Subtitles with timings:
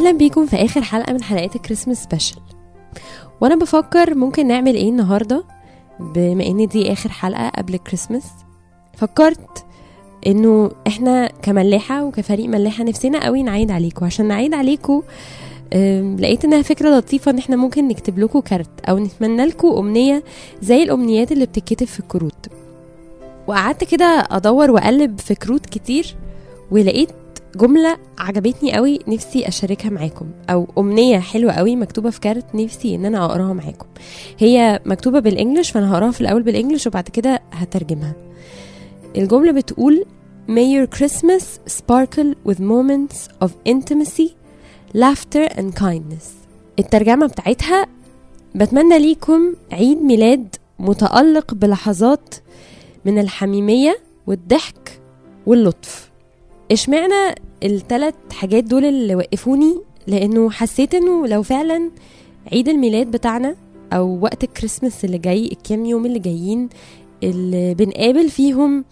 [0.00, 2.40] أهلا بيكم في آخر حلقة من حلقات ال Christmas special
[3.40, 5.44] وأنا بفكر ممكن نعمل إيه النهارده؟
[6.00, 8.24] بما إن دي آخر حلقة قبل الكريسماس
[8.96, 9.64] فكرت
[10.26, 14.06] إنه إحنا كملاحة وكفريق ملاحة نفسنا قوي نعيد عليكم.
[14.06, 15.02] عشان نعيد عليكم
[16.18, 20.22] لقيت إنها فكرة لطيفة إن إحنا ممكن نكتب لكم كارت أو نتمنى لكم أمنية
[20.62, 22.46] زي الأمنيات اللي بتتكتب في الكروت.
[23.46, 26.16] وقعدت كده أدور وأقلب في كروت كتير
[26.70, 27.08] ولقيت
[27.56, 33.04] جملة عجبتني قوي نفسي أشاركها معاكم أو أمنية حلوة قوي مكتوبة في كارت نفسي إن
[33.04, 33.86] أنا أقراها معاكم.
[34.38, 38.12] هي مكتوبة بالإنجلش فأنا هقراها في الأول بالإنجلش وبعد كده هترجمها.
[39.16, 40.04] الجملة بتقول
[40.48, 41.44] May your Christmas
[41.78, 44.28] sparkle with moments of intimacy,
[44.94, 46.26] laughter and kindness.
[46.78, 47.86] الترجمة بتاعتها
[48.54, 52.34] بتمنى ليكم عيد ميلاد متألق بلحظات
[53.04, 55.00] من الحميمية والضحك
[55.46, 56.09] واللطف.
[56.70, 61.90] اشمعنى الثلاث حاجات دول اللي وقفوني؟ لأنه حسيت إنه لو فعلا
[62.52, 63.56] عيد الميلاد بتاعنا
[63.92, 66.68] أو وقت الكريسماس اللي جاي الكام يوم اللي جايين
[67.22, 68.84] اللي بنقابل فيهم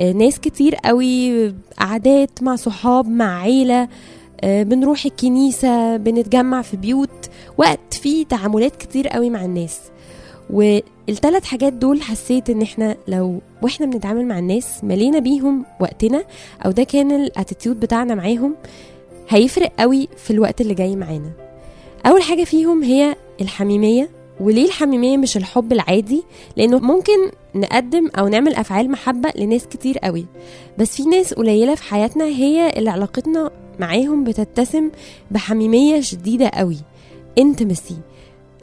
[0.00, 3.88] آه، ناس كتير قوي قعدات مع صحاب مع عيلة
[4.40, 9.80] آه، بنروح الكنيسة بنتجمع في بيوت وقت فيه تعاملات كتير قوي مع الناس.
[10.52, 16.24] والثلاث حاجات دول حسيت إن إحنا لو وإحنا بنتعامل مع الناس ملينا بيهم وقتنا
[16.66, 18.54] أو ده كان الاتيتيود بتاعنا معاهم
[19.28, 21.30] هيفرق قوي في الوقت اللي جاي معانا.
[22.06, 26.22] أول حاجة فيهم هي الحميمية وليه الحميمية مش الحب العادي؟
[26.56, 30.26] لأنه ممكن نقدم أو نعمل أفعال محبة لناس كتير قوي.
[30.78, 34.90] بس في ناس قليلة في حياتنا هي اللي علاقتنا معاهم بتتسم
[35.30, 36.76] بحميمية شديدة قوي.
[37.40, 38.11] intimacy.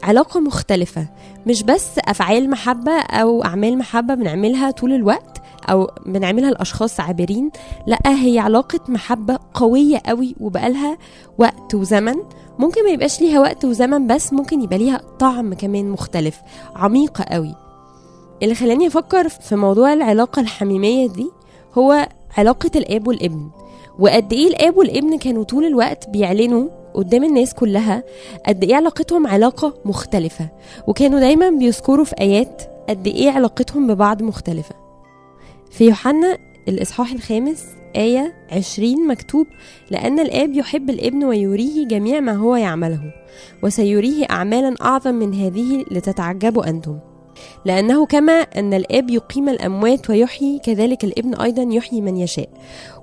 [0.02, 1.06] علاقة مختلفة
[1.46, 5.38] مش بس أفعال محبة أو أعمال محبة بنعملها طول الوقت
[5.70, 7.50] أو بنعملها لاشخاص عابرين
[7.86, 10.98] لأ هي علاقة محبة قوية قوي وبقالها
[11.38, 12.14] وقت وزمن.
[12.58, 16.40] ممكن ما يبقاش ليها وقت وزمن بس ممكن يبقى ليها طعم كمان مختلف
[16.76, 17.54] عميقه قوي.
[18.42, 21.30] اللي خلاني أفكر في موضوع العلاقة الحميمية دي
[21.78, 22.08] هو
[22.38, 23.50] علاقة الآب والابن.
[23.98, 28.02] وقد إيه الآب والابن كانوا طول الوقت بيعلنوا قدام الناس كلها
[28.46, 30.48] قد إيه علاقتهم علاقة مختلفة
[30.86, 34.74] وكانوا دايما بيذكروا في آيات قد إيه علاقتهم ببعض مختلفة.
[35.70, 37.64] في يوحنا الإصحاح الخامس
[37.96, 39.46] آية عشرين مكتوب
[39.90, 43.00] لأن الآب يحب الابن ويريه جميع ما هو يعمله
[43.62, 46.98] وسيريه أعمالا أعظم من هذه لتتعجبوا أنتم.
[47.64, 52.48] لأنه كما أن الآب يقيم الأموات ويحيي كذلك الابن أيضا يحيي من يشاء.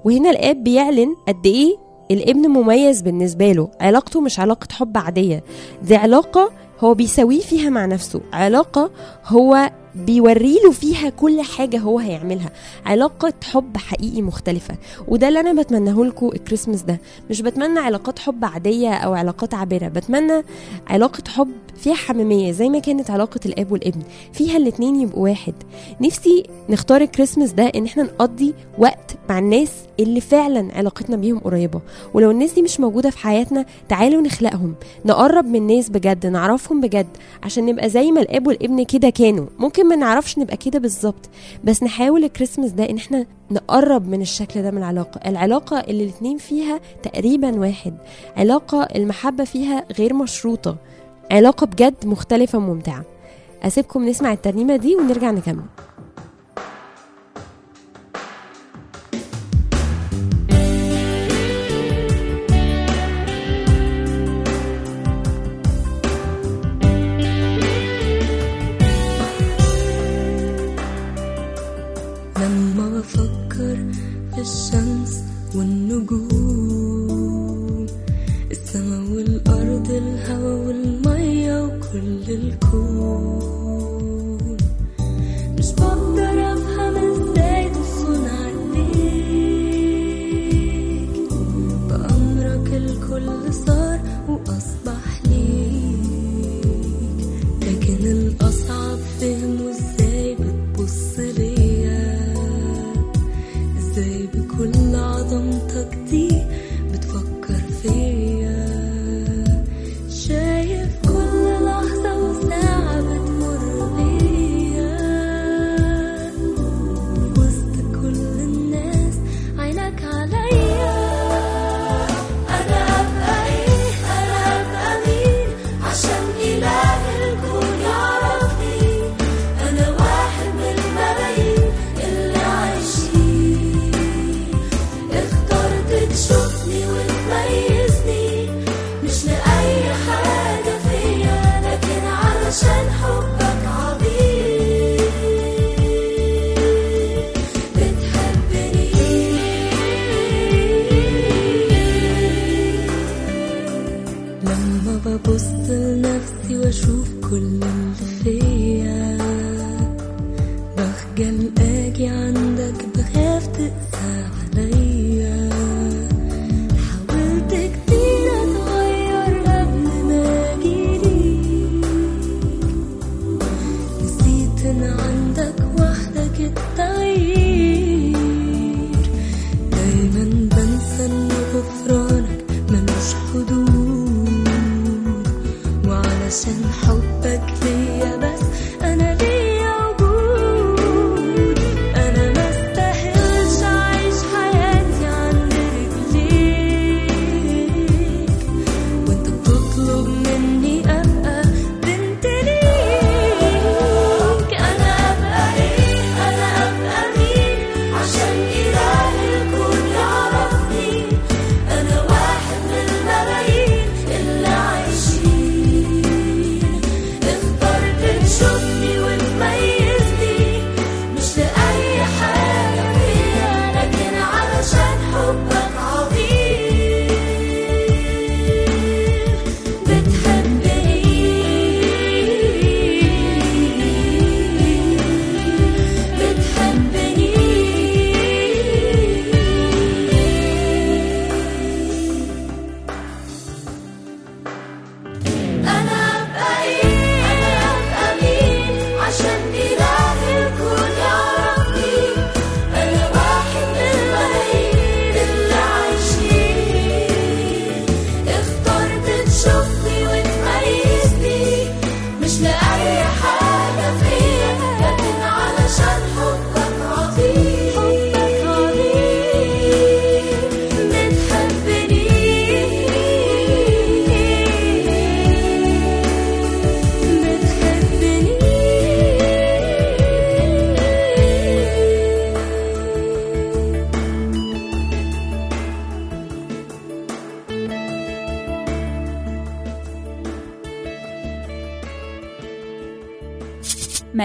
[0.05, 3.69] وهنا الآب بيعلن قد إيه الابن مميز بالنسبة له.
[3.81, 5.43] علاقته مش علاقة حب عادية.
[5.83, 8.21] دي علاقة هو بيسويه فيها مع نفسه.
[8.33, 8.91] علاقة
[9.25, 12.49] هو بيوريله فيها كل حاجة هو هيعملها.
[12.85, 14.75] علاقة حب حقيقي مختلفة.
[15.07, 16.99] وده اللي أنا بتمناه لكم الكريسماس ده.
[17.29, 19.87] مش بتمنى علاقات حب عادية أو علاقات عابرة.
[19.87, 20.43] بتمنى
[20.87, 24.01] علاقة حب فيها حميمية زي ما كانت علاقة الأب والابن.
[24.33, 25.53] فيها الاتنين يبقوا واحد.
[26.01, 31.81] نفسي نختار الكريسماس ده إن إحنا نقضي وقت مع الناس اللي فعلا علاقتنا بيهم قريبة.
[32.13, 34.75] ولو الناس دي مش موجودة في حياتنا تعالوا نخلقهم.
[35.05, 37.07] نقرب من ناس بجد نعرفهم بجد
[37.43, 39.45] عشان نبقى زي ما الأب والابن كده كانوا.
[39.59, 41.29] ممكن ما نعرفش نبقى كده بالظبط.
[41.63, 45.29] بس نحاول الكريسماس ده إن إحنا نقرب من الشكل ده من العلاقة.
[45.29, 47.97] العلاقة اللي الاتنين فيها تقريبا واحد.
[48.37, 50.77] علاقة المحبة فيها غير مشروطة.
[51.31, 53.03] علاقة بجد مختلفة وممتعة.
[53.63, 55.65] أسيبكم نسمع الترنيمة دي ونرجع نكمل.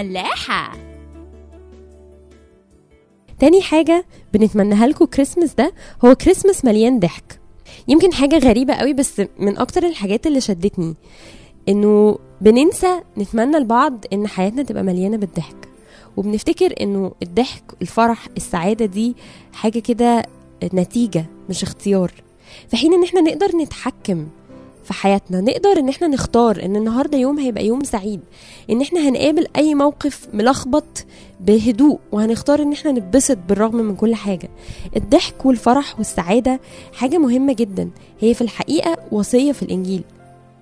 [0.02, 0.72] ملاحة.
[3.38, 5.72] تاني حاجة بنتمناها لكم كريسمس ده
[6.04, 7.40] هو كريسمس مليان ضحك.
[7.88, 10.94] يمكن حاجة غريبة قوي بس من أكتر الحاجات اللي شدتني
[11.68, 15.68] إنه بننسى نتمنى لبعض إن حياتنا تبقى مليانة بالضحك.
[16.16, 19.16] وبنفتكر إنه الضحك الفرح السعادة دي
[19.52, 20.26] حاجة كده
[20.74, 22.12] نتيجة مش اختيار.
[22.68, 24.26] في حين إن إحنا نقدر نتحكم
[24.84, 28.20] في حياتنا نقدر إن إحنا نختار إن النهارده يوم هيبقى يوم سعيد
[28.70, 31.04] إن إحنا هنقابل أي موقف ملخبط
[31.40, 34.48] بهدوء وهنختار إن إحنا نتبسط بالرغم من كل حاجة.
[34.96, 36.60] الضحك والفرح والسعادة
[36.92, 37.90] حاجة مهمة جدا
[38.20, 40.04] هي في الحقيقة وصية في الإنجيل.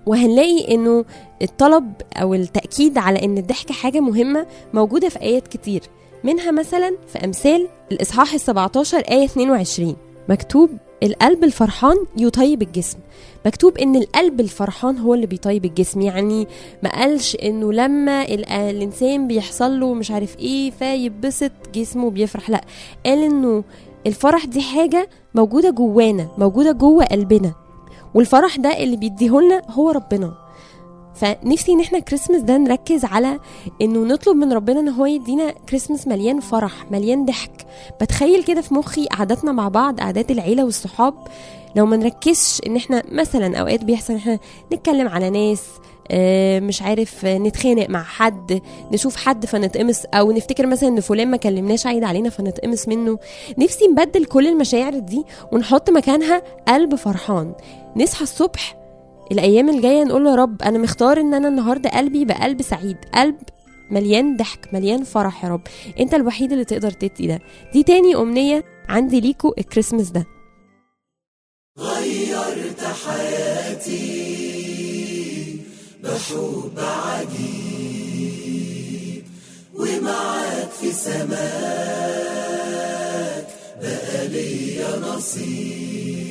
[0.05, 1.05] وهنلاقي إنه
[1.41, 5.81] الطلب أو التأكيد على إن الضحك حاجة مهمة موجودة في آيات كتير
[6.23, 9.95] منها مثلا في أمثال الإصحاح ال17 آية 22
[10.29, 10.69] مكتوب
[11.03, 12.97] القلب الفرحان يطيب الجسم.
[13.45, 16.01] مكتوب إن القلب الفرحان هو اللي بيطيب الجسم.
[16.01, 16.47] يعني
[16.83, 22.61] ما قالش إنه لما ال- الإنسان بيحصل له مش عارف إيه فيبسط جسمه بيفرح لا
[23.05, 23.63] قال إنه
[24.07, 27.53] الفرح دي حاجة موجودة جوانا موجودة جوه قلبنا.
[28.13, 30.33] والفرح ده اللي بيديهولنا هو ربنا.
[31.15, 33.39] فنفسي إن إحنا كريسمس ده نركز على
[33.81, 37.65] إنه نطلب من ربنا إن هو يدينا كريسمس مليان فرح مليان ضحك.
[38.01, 41.13] بتخيل كده في مخي قعداتنا مع بعض قعدات العيلة والصحاب.
[41.75, 44.39] لو ما نركزش إن إحنا مثلا أوقات بيحصل إحنا
[44.73, 45.63] نتكلم على ناس
[46.11, 51.37] آه، مش عارف نتخانق مع حد نشوف حد فنتقمص أو نفتكر مثلا إن فلان ما
[51.37, 53.17] كلمناش عايد علينا فنتقمص منه.
[53.57, 57.53] نفسي نبدل كل المشاعر دي ونحط مكانها قلب فرحان.
[57.95, 58.80] نصحى الصبح
[59.31, 63.35] الأيام الجاية نقول يا رب أنا مختار إن أنا النهارده قلبي يبقى قلب سعيد قلب
[63.91, 65.61] مليان ضحك مليان فرح يا رب.
[65.99, 67.39] أنت الوحيد اللي تقدر تدي ده.
[67.73, 70.25] دي تاني أمنية عندي ليكو الكريسماس ده.
[71.79, 74.01] غيرت حياتي
[76.03, 78.03] بحب عجيب
[79.73, 81.31] ومعاك في سماك
[83.81, 86.30] بقى ليا نصيب.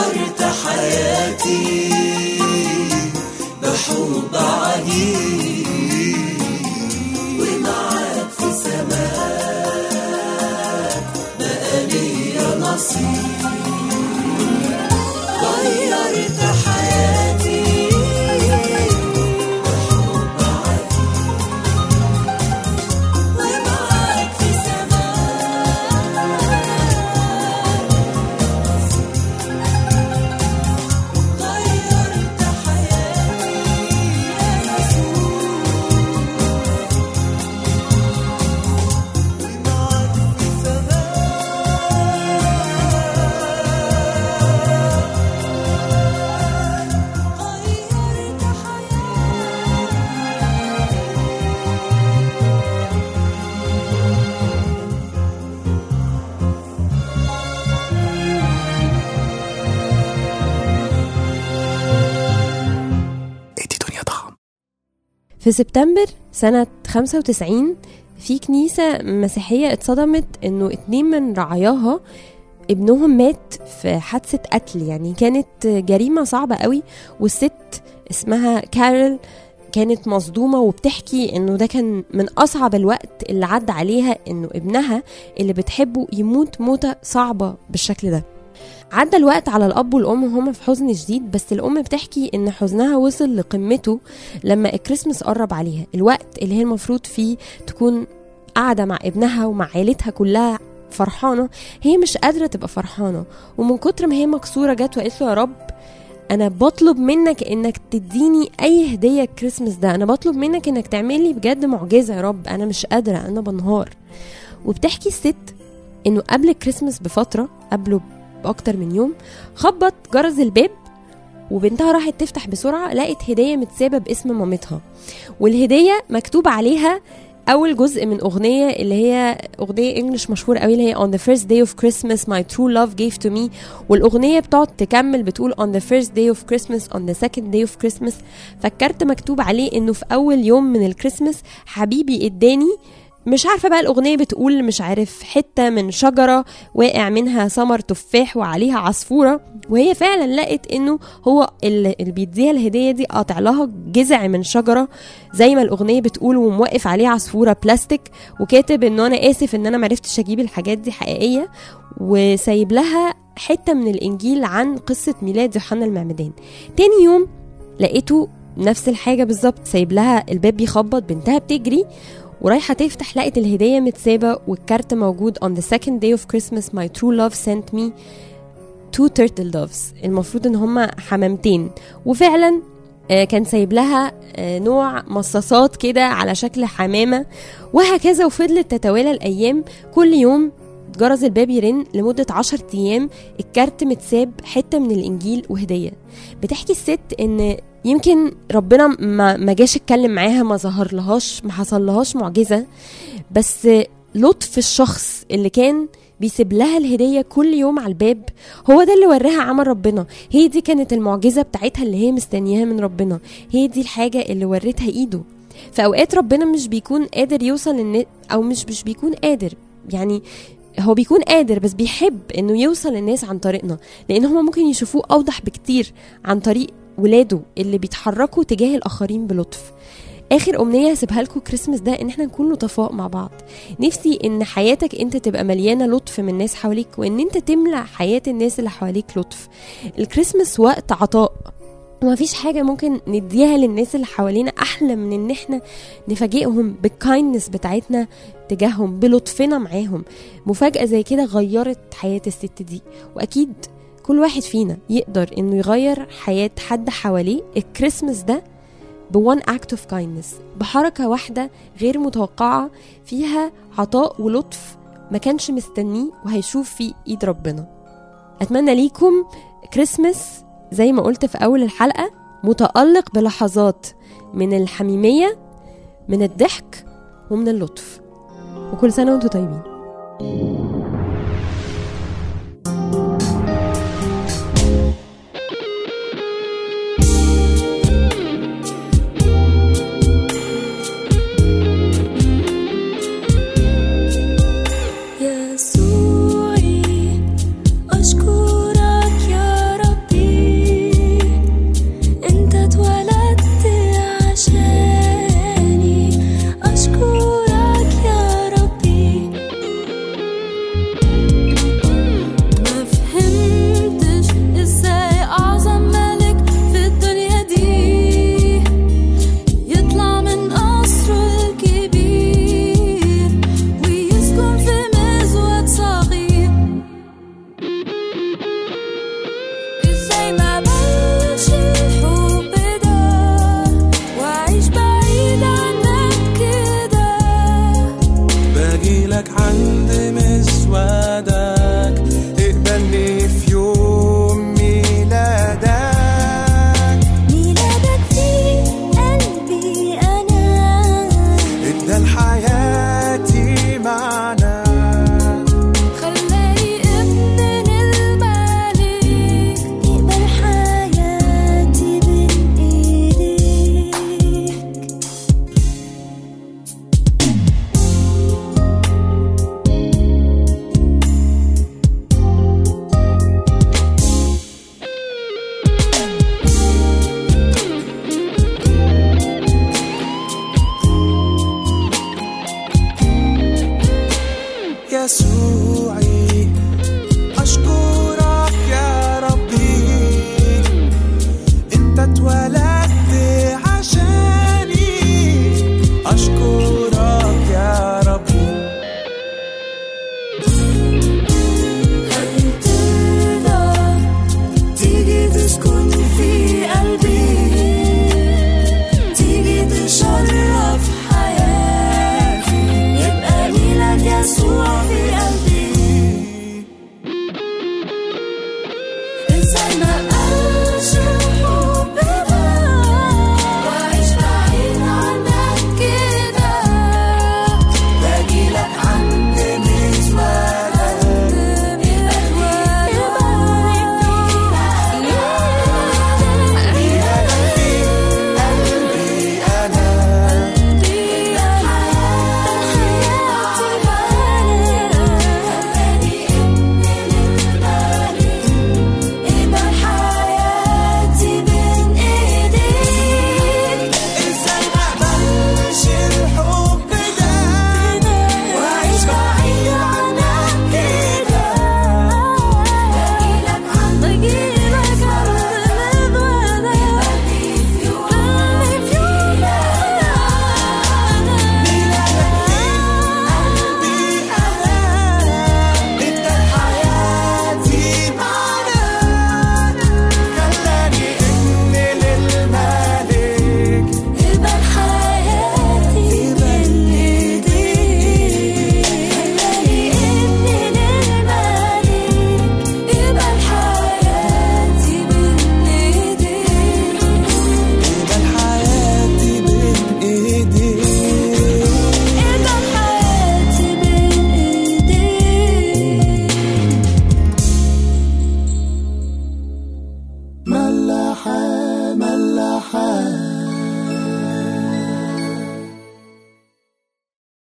[0.00, 1.90] غيرت حياتي
[3.62, 5.69] بحب عجيب
[65.40, 67.76] في سبتمبر سنة 95
[68.18, 72.00] في كنيسة مسيحية اتصدمت إنه اتنين من رعاياها
[72.70, 74.82] ابنهم مات في حادثة قتل.
[74.82, 76.82] يعني كانت جريمة صعبة قوي
[77.20, 79.18] والست اسمها كارل
[79.72, 85.02] كانت مصدومة وبتحكي إنه ده كان من أصعب الوقت اللي عدى عليها إنه ابنها
[85.40, 88.22] اللي بتحبه يموت موتة صعبة بالشكل ده.
[88.92, 93.36] عدى الوقت على الأب والأم وهما في حزن شديد بس الأم بتحكي إن حزنها وصل
[93.36, 94.00] لقمته
[94.44, 95.86] لما الكريسماس قرب عليها.
[95.94, 97.36] الوقت اللي هي المفروض فيه
[97.66, 98.06] تكون
[98.54, 100.58] قاعدة مع ابنها ومع عيلتها كلها
[100.90, 101.48] فرحانة
[101.82, 103.24] هي مش قادرة تبقى فرحانة.
[103.58, 105.52] ومن كتر ما هي مكسورة جت وقالت له يا رب
[106.30, 109.94] أنا بطلب منك إنك تديني أي هدية الكريسماس ده.
[109.94, 112.46] أنا بطلب منك إنك تعمل لي بجد معجزة يا رب.
[112.48, 113.90] أنا مش قادرة أنا بنهار.
[114.64, 115.36] وبتحكي الست
[116.06, 118.00] إنه قبل الكريسماس بفترة قبله
[118.44, 119.14] بأكتر من يوم
[119.54, 120.70] خبط جرس الباب
[121.50, 124.80] وبنتها راحت تفتح بسرعة لقت هدية متسابة باسم مامتها.
[125.40, 127.00] والهدية مكتوب عليها
[127.48, 131.42] أول جزء من أغنية اللي هي أغنية إنجلش مشهور قوي اللي هي on the first
[131.44, 133.50] day of Christmas my true love gave to me.
[133.88, 137.86] والأغنية بتقعد تكمل بتقول on the first day of Christmas on the second day of
[137.86, 138.12] Christmas.
[138.62, 142.76] فالكارت مكتوب عليه إنه في أول يوم من الكريسماس حبيبي إداني
[143.26, 148.78] مش عارفة بقى الأغنية بتقول مش عارف حتة من شجرة واقع منها ثمر تفاح وعليها
[148.78, 150.98] عصفورة وهي فعلا لقت إنه
[151.28, 154.88] هو اللي بيديها الهدية دي قاطع لها جذع من شجرة
[155.34, 158.00] زي ما الأغنية بتقول وموقف عليه عصفورة بلاستيك
[158.40, 161.48] وكاتب إنه أنا آسف إن أنا معرفتش أجيب الحاجات دي حقيقية
[162.00, 166.30] وسايب لها حتة من الإنجيل عن قصة ميلاد يوحنا المعمدان.
[166.76, 167.26] تاني يوم
[167.80, 171.84] لقيته نفس الحاجة بالظبط سايب لها الباب بيخبط بنتها بتجري
[172.42, 176.64] ورايحة تفتح لقت الهدية متسابة والكارت موجود on the second day of Christmas.
[176.74, 177.92] My true love sent me
[178.96, 180.04] two turtle doves.
[180.04, 181.70] المفروض إن هما حمامتين.
[182.06, 182.62] وفعلا
[183.10, 187.26] آه، كان سايب لها آه، نوع مصاصات كده على شكل حمامة.
[187.72, 189.64] وهكذا وفضلت تتوالى الأيام.
[189.94, 190.52] كل يوم
[190.98, 193.10] جرس الباب يرن لمدة عشر أيام.
[193.40, 195.90] الكارت متساب حتة من الإنجيل وهدية.
[196.42, 201.86] بتحكي الست إن يمكن ربنا ما ما جاش اتكلم معاها ما ظهر لهاش ما حصل
[201.86, 202.66] لهاش معجزة.
[203.30, 203.68] بس
[204.14, 205.88] لطف الشخص اللي كان
[206.20, 208.22] بيسيب لها الهدية كل يوم على الباب
[208.70, 210.06] هو ده اللي وراها عمل ربنا.
[210.30, 213.20] هي دي كانت المعجزة بتاعتها اللي هي مستنياها من ربنا.
[213.50, 215.20] هي دي الحاجة اللي ورتها ايده.
[215.72, 219.54] في أوقات ربنا مش بيكون قادر يوصل للناس أو مش مش بيكون قادر.
[219.92, 220.22] يعني
[220.80, 223.78] هو بيكون قادر بس بيحب إنه يوصل للناس عن طريقنا.
[224.08, 225.92] لأن هما ممكن يشوفوه أوضح بكتير
[226.24, 226.66] عن طريق
[227.00, 229.72] ولاده اللي بيتحركوا تجاه الآخرين بلطف.
[230.32, 233.30] آخر أمنية هسيبها لكم كريسمس ده إن إحنا نكون لطفاء مع بعض.
[233.80, 238.58] نفسي إن حياتك أنت تبقى مليانة لطف من الناس حواليك وإن أنت تملى حياة الناس
[238.58, 239.48] اللي حواليك لطف.
[239.98, 241.32] الكريسماس وقت عطاء.
[242.02, 245.60] وما فيش حاجة ممكن نديها للناس اللي حوالينا أحلى من إن إحنا
[246.08, 248.06] نفاجئهم بالكايندنس بتاعتنا
[248.48, 250.04] تجاههم بلطفنا معاهم.
[250.46, 252.82] مفاجأة زي كده غيرت حياة الست دي.
[253.16, 253.52] وأكيد
[254.10, 257.42] كل واحد فينا يقدر إنه يغير حياة حد حواليه.
[257.56, 258.44] الكريسماس ده
[259.10, 262.70] ب one act of kindness بحركة واحدة غير متوقعة
[263.04, 264.76] فيها عطاء ولطف
[265.10, 267.66] ما كانش مستنيه وهيشوف فيه إيد ربنا.
[268.40, 269.12] أتمنى ليكم
[269.74, 272.10] كريسماس زي ما قلت في أول الحلقة
[272.44, 273.86] متألق بلحظات
[274.34, 275.38] من الحميمية
[276.08, 276.84] من الضحك
[277.30, 278.00] ومن اللطف.
[278.72, 279.62] وكل سنة وأنتم طيبين.
[280.20, 280.49] يسوعي